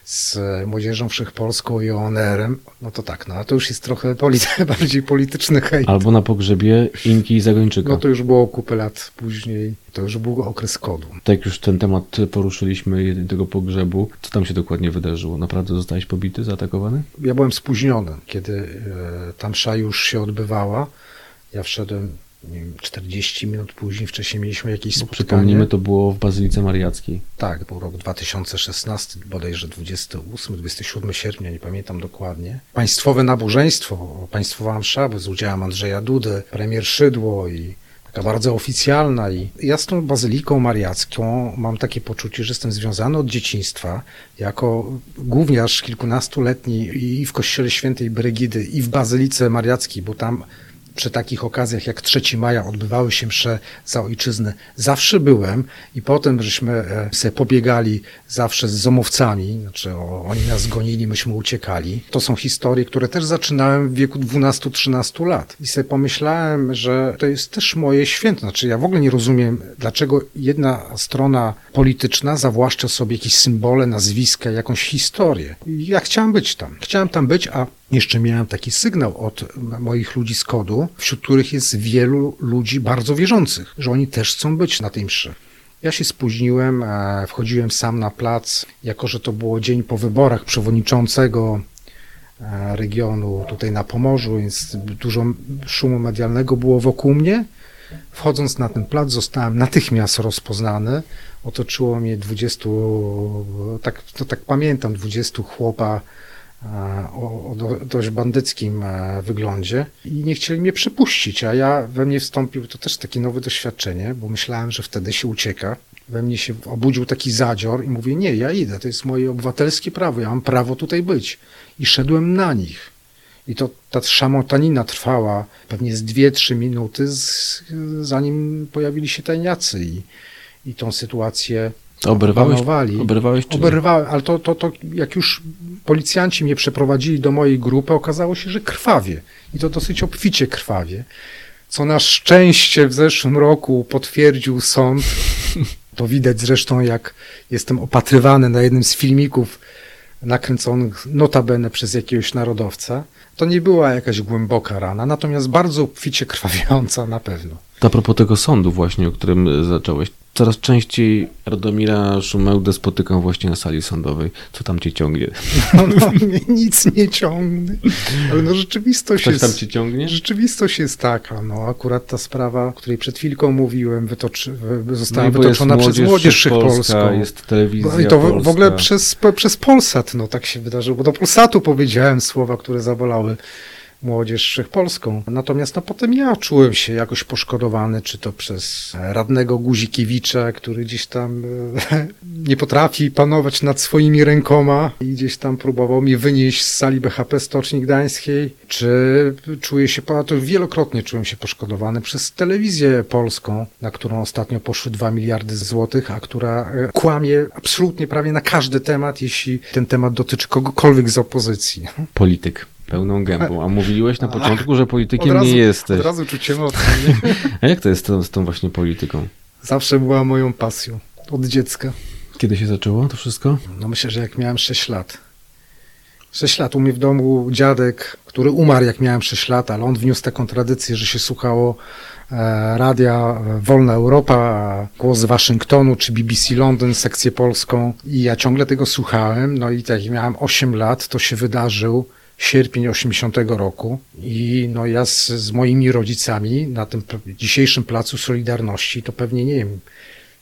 [0.05, 4.47] z Młodzieżą Wszechpolską i ONR-em, no to tak, no a to już jest trochę polity,
[4.79, 5.89] bardziej polityczny hejt.
[5.89, 7.89] Albo na pogrzebie Inki i Zagończyka.
[7.89, 11.07] No to już było kupę lat później, to już był okres kodu.
[11.25, 15.39] Tak już ten temat poruszyliśmy, tego pogrzebu, co tam się dokładnie wydarzyło?
[15.39, 17.03] Naprawdę zostałeś pobity, zaatakowany?
[17.21, 18.69] Ja byłem spóźniony, kiedy
[19.31, 20.87] e, tam msza już się odbywała.
[21.53, 22.13] Ja wszedłem
[22.45, 25.25] nie wiem, 40 minut później, wcześniej mieliśmy jakieś spotkanie.
[25.25, 27.21] Przypomnijmy, to było w Bazylice Mariackiej.
[27.37, 32.61] Tak, był rok 2016, bodajże 28-27 sierpnia, nie pamiętam dokładnie.
[32.73, 37.75] Państwowe nabożeństwo, państwowa msza z udziałem Andrzeja Dudy, premier Szydło i
[38.13, 43.19] taka bardzo oficjalna i ja z tą Bazyliką Mariacką mam takie poczucie, że jestem związany
[43.19, 44.03] od dzieciństwa
[44.39, 50.45] jako gówniarz kilkunastoletni i w kościele świętej Brygidy i w Bazylice Mariackiej, bo tam
[50.99, 54.55] przy takich okazjach jak 3 maja odbywały się msze za ojczyznę.
[54.77, 61.35] Zawsze byłem i potem żeśmy sobie pobiegali zawsze z zomowcami, znaczy oni nas gonili, myśmy
[61.35, 62.05] uciekali.
[62.11, 65.57] To są historie, które też zaczynałem w wieku 12-13 lat.
[65.61, 68.41] I sobie pomyślałem, że to jest też moje święto.
[68.41, 74.51] Znaczy ja w ogóle nie rozumiem, dlaczego jedna strona polityczna zawłaszcza sobie jakieś symbole, nazwiska,
[74.51, 75.57] jakąś historię.
[75.67, 76.77] Ja chciałem być tam.
[76.81, 79.45] Chciałem tam być, a jeszcze miałem taki sygnał od
[79.81, 84.57] moich ludzi z kodu, wśród których jest wielu ludzi bardzo wierzących, że oni też chcą
[84.57, 85.35] być na tej mszy.
[85.83, 90.45] Ja się spóźniłem, e, wchodziłem sam na plac, jako że to było dzień po wyborach
[90.45, 91.61] przewodniczącego
[92.41, 95.25] e, regionu tutaj na Pomorzu, więc dużo
[95.67, 97.45] szumu medialnego było wokół mnie.
[98.11, 101.03] Wchodząc na ten plac zostałem natychmiast rozpoznany.
[101.45, 102.69] Otoczyło mnie 20,
[103.83, 106.01] tak, to tak pamiętam, 20 chłopa
[107.13, 112.21] o, o dość bandyckim e, wyglądzie i nie chcieli mnie przepuścić, a ja we mnie
[112.21, 115.77] wstąpił, to też takie nowe doświadczenie, bo myślałem, że wtedy się ucieka.
[116.09, 119.91] We mnie się obudził taki zadzior i mówię, nie, ja idę, to jest moje obywatelskie
[119.91, 121.39] prawo, ja mam prawo tutaj być.
[121.81, 122.91] I szedłem na nich.
[123.49, 127.63] I to ta szamotanina trwała pewnie z dwie, trzy minuty, z,
[128.01, 130.03] zanim pojawili się tajniacy i,
[130.67, 131.73] i tą sytuację
[132.07, 132.61] Oberwałeś,
[133.01, 135.43] oberwałeś czy Oberwałem, ale to, to, to jak już
[135.85, 139.23] policjanci mnie przeprowadzili do mojej grupy, okazało się, że krwawie.
[139.55, 141.05] I to dosyć obficie krwawie.
[141.69, 145.03] Co na szczęście w zeszłym roku potwierdził sąd.
[145.97, 147.15] To widać zresztą, jak
[147.51, 149.59] jestem opatrywany na jednym z filmików
[150.23, 153.05] nakręconych notabene przez jakiegoś narodowca.
[153.37, 157.57] To nie była jakaś głęboka rana, natomiast bardzo obficie krwawiąca na pewno.
[157.81, 163.57] A propos tego sądu właśnie, o którym zacząłeś coraz częściej Radomira Szumełdę spotykam właśnie na
[163.57, 164.31] sali sądowej.
[164.53, 165.31] Co tam cię ciągnie?
[165.75, 167.77] No, no mnie nic nie ciągnie.
[168.33, 169.45] Ale no rzeczywistość Coś jest...
[169.45, 170.09] tam cię ciągnie?
[170.09, 171.43] Rzeczywistość jest taka.
[171.43, 174.57] No akurat ta sprawa, o której przed chwilką mówiłem, wytoczy,
[174.93, 177.13] została no wytoczona przez Młodzież Wszechpolską.
[177.13, 180.97] Jest telewizja no I to w, w ogóle przez, przez Polsat no tak się wydarzyło,
[180.97, 183.37] bo do Polsatu powiedziałem słowa, które zabolały
[184.03, 185.23] Młodzież Wszechpolską.
[185.27, 191.07] Natomiast no, potem ja czułem się jakoś poszkodowany, czy to przez radnego Guzikiewicza, który gdzieś
[191.07, 191.43] tam
[191.91, 192.07] e,
[192.49, 197.41] nie potrafi panować nad swoimi rękoma i gdzieś tam próbował mnie wynieść z sali BHP
[197.41, 198.89] Stoczni Gdańskiej, czy
[199.61, 205.11] czuję się, to wielokrotnie czułem się poszkodowany przez telewizję polską, na którą ostatnio poszły 2
[205.11, 210.49] miliardy złotych, a która e, kłamie absolutnie prawie na każdy temat, jeśli ten temat dotyczy
[210.49, 211.87] kogokolwiek z opozycji.
[212.15, 212.67] Polityk.
[212.89, 213.65] Pełną gębą.
[213.65, 215.99] A mówiłeś na początku, że politykiem razu, nie jesteś.
[216.01, 216.81] Od razu czuć emocje.
[217.63, 219.29] A jak to jest to, z tą właśnie polityką?
[219.63, 220.99] Zawsze była moją pasją.
[221.31, 221.93] Od dziecka.
[222.39, 223.59] Kiedy się zaczęło to wszystko?
[223.81, 225.19] No myślę, że jak miałem 6 lat.
[226.33, 229.95] 6 lat u mnie w domu dziadek, który umarł jak miałem 6 lat, ale on
[229.95, 231.77] wniósł taką tradycję, że się słuchało
[232.33, 238.67] e, radia Wolna Europa, głos z Waszyngtonu czy BBC London, sekcję polską i ja ciągle
[238.67, 239.59] tego słuchałem.
[239.59, 242.07] No i tak jak miałem 8 lat, to się wydarzył
[242.39, 249.03] sierpień 80 roku i no ja z, z moimi rodzicami na tym dzisiejszym placu Solidarności
[249.03, 249.81] to pewnie nie wiem,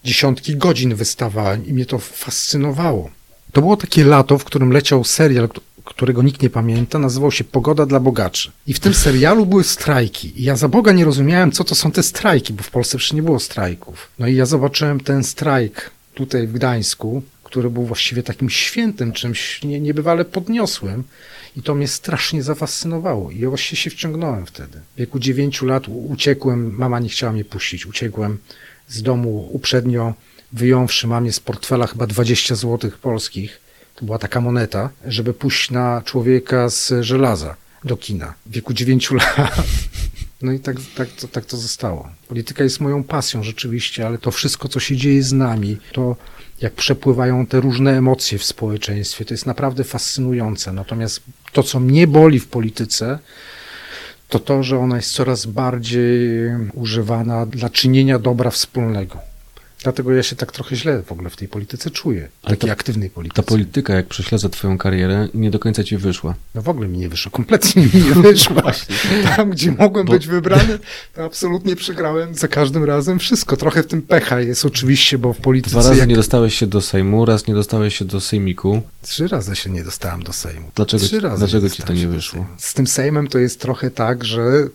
[0.04, 3.11] dziesiątki godzin wystawałem i mnie to fascynowało.
[3.52, 5.48] To było takie lato, w którym leciał serial,
[5.85, 8.50] którego nikt nie pamięta, nazywał się Pogoda dla bogaczy.
[8.66, 10.40] I w tym serialu były strajki.
[10.40, 13.12] I ja za Boga nie rozumiałem, co to są te strajki, bo w Polsce przecież
[13.12, 14.09] nie było strajków.
[14.18, 19.62] No i ja zobaczyłem ten strajk tutaj w Gdańsku, który był właściwie takim świętem, czymś
[19.62, 21.04] nie, niebywale podniosłym.
[21.56, 23.30] I to mnie strasznie zafascynowało.
[23.30, 24.80] I ja właściwie się wciągnąłem wtedy.
[24.94, 28.38] W wieku dziewięciu lat uciekłem, mama nie chciała mnie puścić, uciekłem
[28.88, 30.14] z domu uprzednio,
[30.52, 33.61] wyjąwszy mamie z portfela chyba 20 złotych polskich.
[33.94, 39.14] To była taka moneta, żeby pójść na człowieka z żelaza do kina w wieku dziewięciu
[39.14, 39.37] lat.
[40.42, 42.09] No i tak, tak, to, tak to zostało.
[42.28, 46.16] Polityka jest moją pasją rzeczywiście, ale to wszystko, co się dzieje z nami, to
[46.60, 49.24] jak przepływają te różne emocje w społeczeństwie.
[49.24, 50.72] To jest naprawdę fascynujące.
[50.72, 53.18] Natomiast to, co mnie boli w polityce,
[54.28, 56.28] to to, że ona jest coraz bardziej
[56.74, 59.18] używana dla czynienia dobra wspólnego.
[59.87, 62.72] Dlatego ja się tak trochę źle w ogóle w tej polityce czuję, Ale takiej ta,
[62.72, 63.42] aktywnej polityce.
[63.42, 66.35] Ta polityka, jak prześledza twoją karierę, nie do końca ci wyszła.
[66.55, 68.62] No w ogóle mi nie wyszło, kompletnie mi nie wyszło.
[69.37, 70.12] Tam, gdzie mogłem Bo...
[70.12, 70.79] być wybrany,
[71.14, 73.57] to absolutnie przegrałem za każdym razem wszystko.
[73.57, 75.70] Trochę w tym pecha jest oczywiście, bo w polityce...
[75.70, 76.09] Dwa razy jak...
[76.09, 78.83] nie dostałeś się do Sejmu, raz nie dostałeś się do Sejmiku.
[79.03, 80.70] Trzy razy się nie dostałem do Sejmu.
[80.75, 82.46] Dlaczego, Trzy razy dlaczego ci to nie wyszło?
[82.59, 84.68] Z tym Sejmem to jest trochę tak, że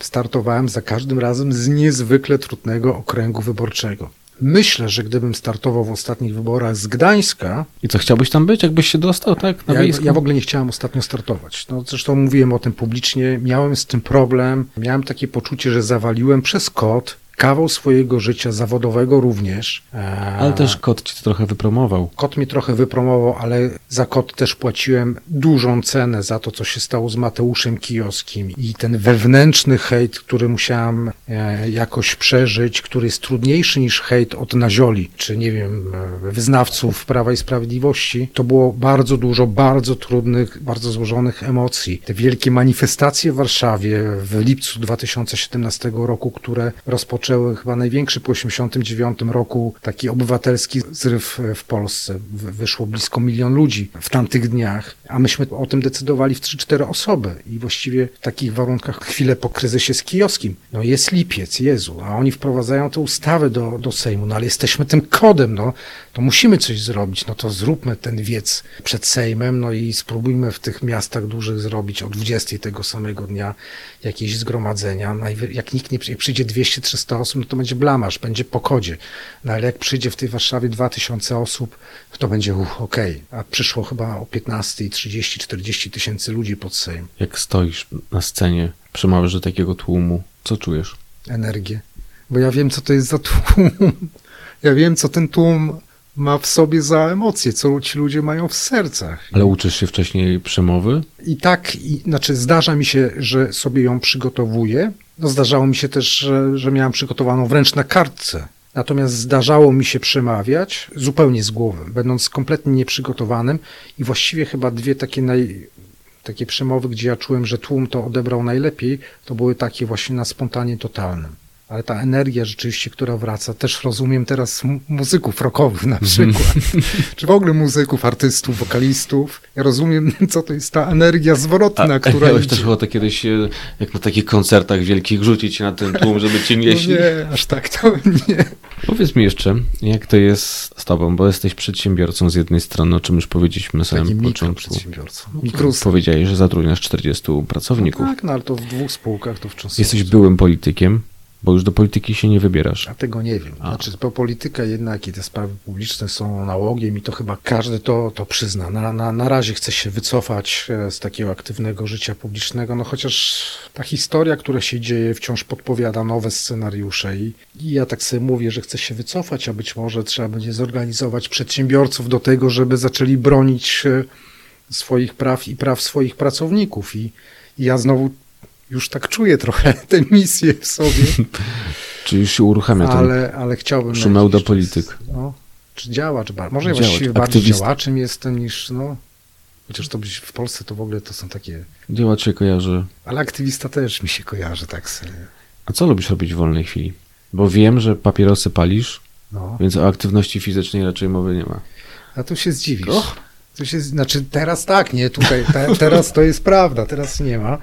[0.00, 4.17] startowałem za każdym razem z niezwykle trudnego okręgu wyborczego.
[4.40, 7.64] Myślę, że gdybym startował w ostatnich wyborach z Gdańska.
[7.82, 9.66] I co, chciałbyś tam być, jakbyś się dostał, tak?
[9.66, 11.66] Na ja, ja w ogóle nie chciałem ostatnio startować.
[11.70, 16.42] No, zresztą mówiłem o tym publicznie, miałem z tym problem, miałem takie poczucie, że zawaliłem
[16.42, 19.82] przez kod kawał swojego życia zawodowego również.
[19.94, 22.10] E, ale też kot ci to trochę wypromował.
[22.16, 26.80] Kot mi trochę wypromował, ale za kot też płaciłem dużą cenę za to, co się
[26.80, 33.22] stało z Mateuszem Kijowskim i ten wewnętrzny hejt, który musiałem e, jakoś przeżyć, który jest
[33.22, 35.92] trudniejszy niż hejt od Nazioli, czy nie wiem,
[36.24, 38.28] e, wyznawców Prawa i Sprawiedliwości.
[38.34, 42.02] To było bardzo dużo, bardzo trudnych, bardzo złożonych emocji.
[42.04, 48.32] Te wielkie manifestacje w Warszawie w lipcu 2017 roku, które rozpoczęły rozpoczęły chyba największy po
[48.32, 52.18] 1989 roku taki obywatelski zryw w Polsce.
[52.32, 57.34] Wyszło blisko milion ludzi w tamtych dniach, a myśmy o tym decydowali w 3-4 osoby
[57.46, 60.54] i właściwie w takich warunkach chwilę po kryzysie z kijowskim.
[60.72, 64.84] No jest lipiec, Jezu, a oni wprowadzają tę ustawę do, do Sejmu, no ale jesteśmy
[64.84, 65.72] tym kodem, no
[66.18, 70.58] to musimy coś zrobić, no to zróbmy ten wiec przed Sejmem, no i spróbujmy w
[70.58, 73.54] tych miastach dużych zrobić o 20 tego samego dnia
[74.04, 75.16] jakieś zgromadzenia.
[75.50, 78.96] Jak nikt nie przyjdzie 200-300 osób, no to będzie blamasz, będzie pokodzie.
[79.44, 81.78] No ale jak przyjdzie w tej Warszawie 2000 osób,
[82.18, 83.22] to będzie uh, okej.
[83.28, 83.40] Okay.
[83.40, 87.06] A przyszło chyba o 15 i 30-40 tysięcy ludzi pod Sejm.
[87.20, 90.96] Jak stoisz na scenie, przemawiasz do takiego tłumu, co czujesz?
[91.28, 91.80] Energię.
[92.30, 93.70] Bo ja wiem, co to jest za tłum.
[94.62, 95.80] Ja wiem, co ten tłum
[96.18, 99.28] ma w sobie za emocje, co ci ludzie mają w sercach.
[99.32, 101.02] Ale uczysz się wcześniej przemowy?
[101.26, 104.92] I tak, i, znaczy zdarza mi się, że sobie ją przygotowuję.
[105.18, 108.48] No zdarzało mi się też, że, że miałem przygotowaną wręcz na kartce.
[108.74, 113.58] Natomiast zdarzało mi się przemawiać zupełnie z głowy, będąc kompletnie nieprzygotowanym
[113.98, 115.66] i właściwie chyba dwie takie naj,
[116.22, 120.24] takie przemowy, gdzie ja czułem, że tłum to odebrał najlepiej, to były takie właśnie na
[120.24, 121.30] spontanie totalnym.
[121.68, 126.54] Ale ta energia rzeczywiście, która wraca, też rozumiem teraz mu- muzyków rockowych na przykład,
[127.16, 129.40] czy w ogóle muzyków, artystów, wokalistów.
[129.56, 132.50] Ja rozumiem, co to jest ta energia zwrotna, A, która miałeś idzie.
[132.56, 133.48] też ochotę kiedyś, e,
[133.80, 136.92] jak na takich koncertach wielkich, rzucić się na ten tłum, żeby cię No nieśli?
[136.94, 137.92] nie, aż tak to
[138.28, 138.44] nie.
[138.86, 143.00] Powiedz mi jeszcze, jak to jest z tobą, bo jesteś przedsiębiorcą z jednej strony, o
[143.00, 144.34] czym już powiedzieliśmy na samym początku.
[144.54, 145.30] mikroprzedsiębiorcą.
[145.42, 145.80] Mikrus.
[145.80, 148.06] Powiedziałeś, że zatrudniasz 40 pracowników.
[148.06, 151.00] Tak, no ale to w dwóch spółkach to wciąż Jesteś byłym politykiem,
[151.42, 152.88] bo już do polityki się nie wybierasz.
[152.88, 153.54] A tego nie wiem.
[153.60, 153.68] A.
[153.68, 158.12] Znaczy, bo polityka jednak i te sprawy publiczne są nałogiem i to chyba każdy to,
[158.14, 158.70] to przyzna.
[158.70, 163.44] Na, na, na razie chce się wycofać e, z takiego aktywnego życia publicznego, no chociaż
[163.74, 168.50] ta historia, która się dzieje, wciąż podpowiada nowe scenariusze i, i ja tak sobie mówię,
[168.50, 173.16] że chcę się wycofać, a być może trzeba będzie zorganizować przedsiębiorców do tego, żeby zaczęli
[173.16, 174.04] bronić e,
[174.70, 177.12] swoich praw i praw swoich pracowników i,
[177.58, 178.10] i ja znowu
[178.70, 181.04] już tak czuję trochę tę misję w sobie.
[182.04, 182.96] Czy już się uruchamia ten...
[182.96, 183.94] Ale, ale chciałbym.
[183.94, 184.02] jakiś
[184.32, 184.98] czas, polityk.
[185.12, 185.34] No,
[185.74, 187.64] czy działacz, bar- może ja Działacz, właściwie bardziej aktywista.
[187.64, 188.96] działaczem jestem niż, no,
[189.66, 192.84] chociaż to być w Polsce to w ogóle to są takie, Działacz się kojarzy.
[193.04, 195.12] ale aktywista też mi się kojarzy tak sobie.
[195.66, 196.92] A co lubisz robić w wolnej chwili?
[197.32, 199.00] Bo wiem, że papierosy palisz,
[199.32, 201.60] No, więc o aktywności fizycznej raczej mowy nie ma.
[202.16, 202.88] a tu się zdziwisz.
[202.88, 203.16] Och.
[203.58, 207.58] Tu się, znaczy teraz tak, nie, tutaj, te, teraz to jest prawda, teraz nie ma,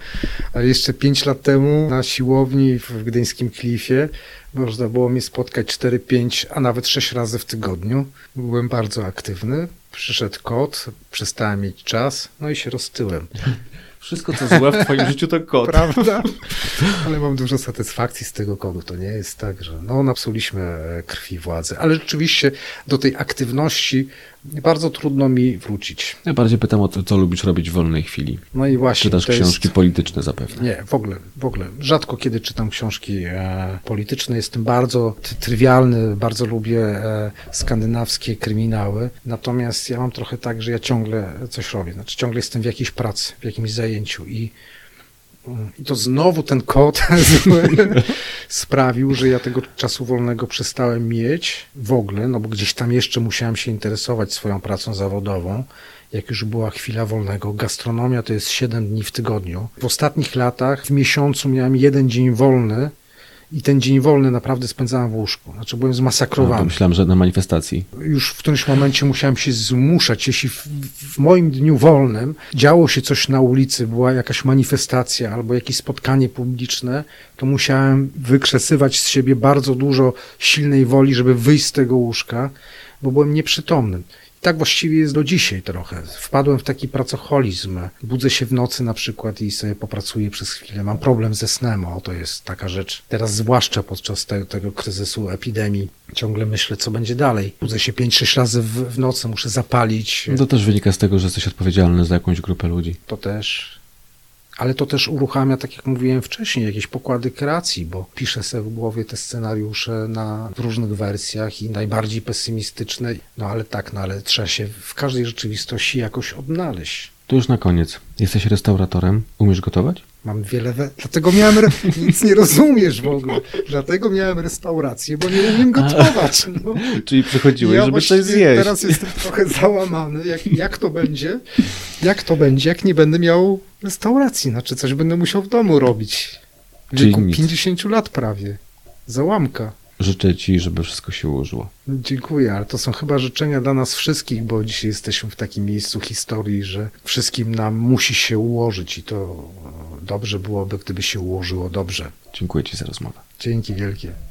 [0.53, 4.09] ale jeszcze pięć lat temu na siłowni w gdyńskim Klifie
[4.53, 8.05] można było mnie spotkać 4, 5, a nawet 6 razy w tygodniu.
[8.35, 9.67] Byłem bardzo aktywny.
[9.91, 13.27] Przyszedł kot, przestałem mieć czas, no i się roztyłem.
[13.99, 15.69] Wszystko, co złe w twoim życiu, to kot.
[15.69, 16.23] Prawda?
[17.05, 18.81] Ale mam dużo satysfakcji z tego kodu.
[18.81, 21.77] To nie jest tak, że no napsuliśmy e, krwi władzy.
[21.79, 22.51] Ale rzeczywiście
[22.87, 24.09] do tej aktywności
[24.45, 26.15] bardzo trudno mi wrócić.
[26.25, 28.39] Ja bardziej pytam o to, co lubisz robić w wolnej chwili.
[28.53, 29.03] No i właśnie.
[29.03, 30.63] Czytasz to jest- książki polityczne zapewne.
[30.63, 31.65] Nie, w ogóle, w ogóle.
[31.79, 34.35] Rzadko kiedy czytam książki e, polityczne.
[34.35, 39.09] Jestem bardzo trywialny, bardzo lubię e, skandynawskie kryminały.
[39.25, 41.93] Natomiast ja mam trochę tak, że ja ciągle coś robię.
[41.93, 44.51] Znaczy ciągle jestem w jakiejś pracy, w jakimś zajęciu i
[45.79, 46.61] i to znowu ten
[47.17, 47.69] zły
[48.49, 53.19] sprawił, że ja tego czasu wolnego przestałem mieć w ogóle, no bo gdzieś tam jeszcze
[53.19, 55.63] musiałem się interesować swoją pracą zawodową.
[56.13, 59.67] Jak już była chwila wolnego, gastronomia to jest 7 dni w tygodniu.
[59.79, 62.89] W ostatnich latach w miesiącu miałem jeden dzień wolny
[63.55, 65.51] i ten dzień wolny naprawdę spędzałem w łóżku.
[65.53, 67.83] Znaczy byłem No, zmasakrowany myślałem, że na manifestacji.
[67.99, 70.27] już w którymś momencie musiałem się zmuszać.
[70.27, 70.67] Jeśli w,
[71.13, 76.29] w moim dniu wolnym działo się coś na ulicy, była jakaś manifestacja albo jakieś spotkanie
[76.29, 77.03] publiczne,
[77.37, 82.49] to musiałem wykrzesywać z siebie bardzo dużo silnej woli, żeby wyjść z tego łóżka,
[83.01, 84.01] bo byłem nieprzytomny.
[84.41, 86.01] Tak właściwie jest do dzisiaj trochę.
[86.01, 87.79] Wpadłem w taki pracoholizm.
[88.03, 90.83] Budzę się w nocy na przykład i sobie popracuję przez chwilę.
[90.83, 93.03] Mam problem ze snem, o to jest taka rzecz.
[93.09, 97.53] Teraz zwłaszcza podczas te, tego kryzysu epidemii ciągle myślę, co będzie dalej.
[97.61, 100.29] Budzę się 5-6 razy w, w nocy, muszę zapalić.
[100.31, 102.95] No to też wynika z tego, że jesteś odpowiedzialny za jakąś grupę ludzi.
[103.07, 103.79] To też.
[104.57, 108.73] Ale to też uruchamia, tak jak mówiłem wcześniej, jakieś pokłady kreacji, bo piszę sobie w
[108.73, 113.15] głowie te scenariusze na różnych wersjach i najbardziej pesymistyczne.
[113.37, 117.14] No ale tak, no ale trzeba się w każdej rzeczywistości jakoś odnaleźć.
[117.27, 117.99] To już na koniec.
[118.19, 120.03] Jesteś restauratorem, umiesz gotować?
[120.25, 120.73] Mam wiele.
[120.73, 120.89] We...
[120.97, 121.57] Dlatego miałem.
[121.57, 121.67] Re...
[122.05, 123.41] Nic nie rozumiesz w ogóle.
[123.69, 126.45] Dlatego miałem restaurację, bo nie umiem gotować.
[126.63, 126.73] No.
[127.05, 128.63] Czyli przychodziłeś, Ja żeby coś zjeść.
[128.63, 130.25] Teraz jestem trochę załamany.
[130.27, 131.39] Jak, jak to będzie?
[132.03, 134.51] Jak to będzie, jak nie będę miał restauracji?
[134.51, 136.39] Znaczy, coś będę musiał w domu robić.
[136.93, 137.37] W wieku nic.
[137.37, 138.57] 50 lat prawie.
[139.07, 139.71] Załamka.
[139.99, 141.69] Życzę ci, żeby wszystko się ułożyło.
[141.87, 145.99] Dziękuję, ale to są chyba życzenia dla nas wszystkich, bo dzisiaj jesteśmy w takim miejscu
[145.99, 149.49] historii, że wszystkim nam musi się ułożyć i to
[150.01, 152.11] dobrze byłoby, gdyby się ułożyło dobrze.
[152.33, 153.19] Dziękuję ci za rozmowę.
[153.39, 154.11] Dzięki wielkie.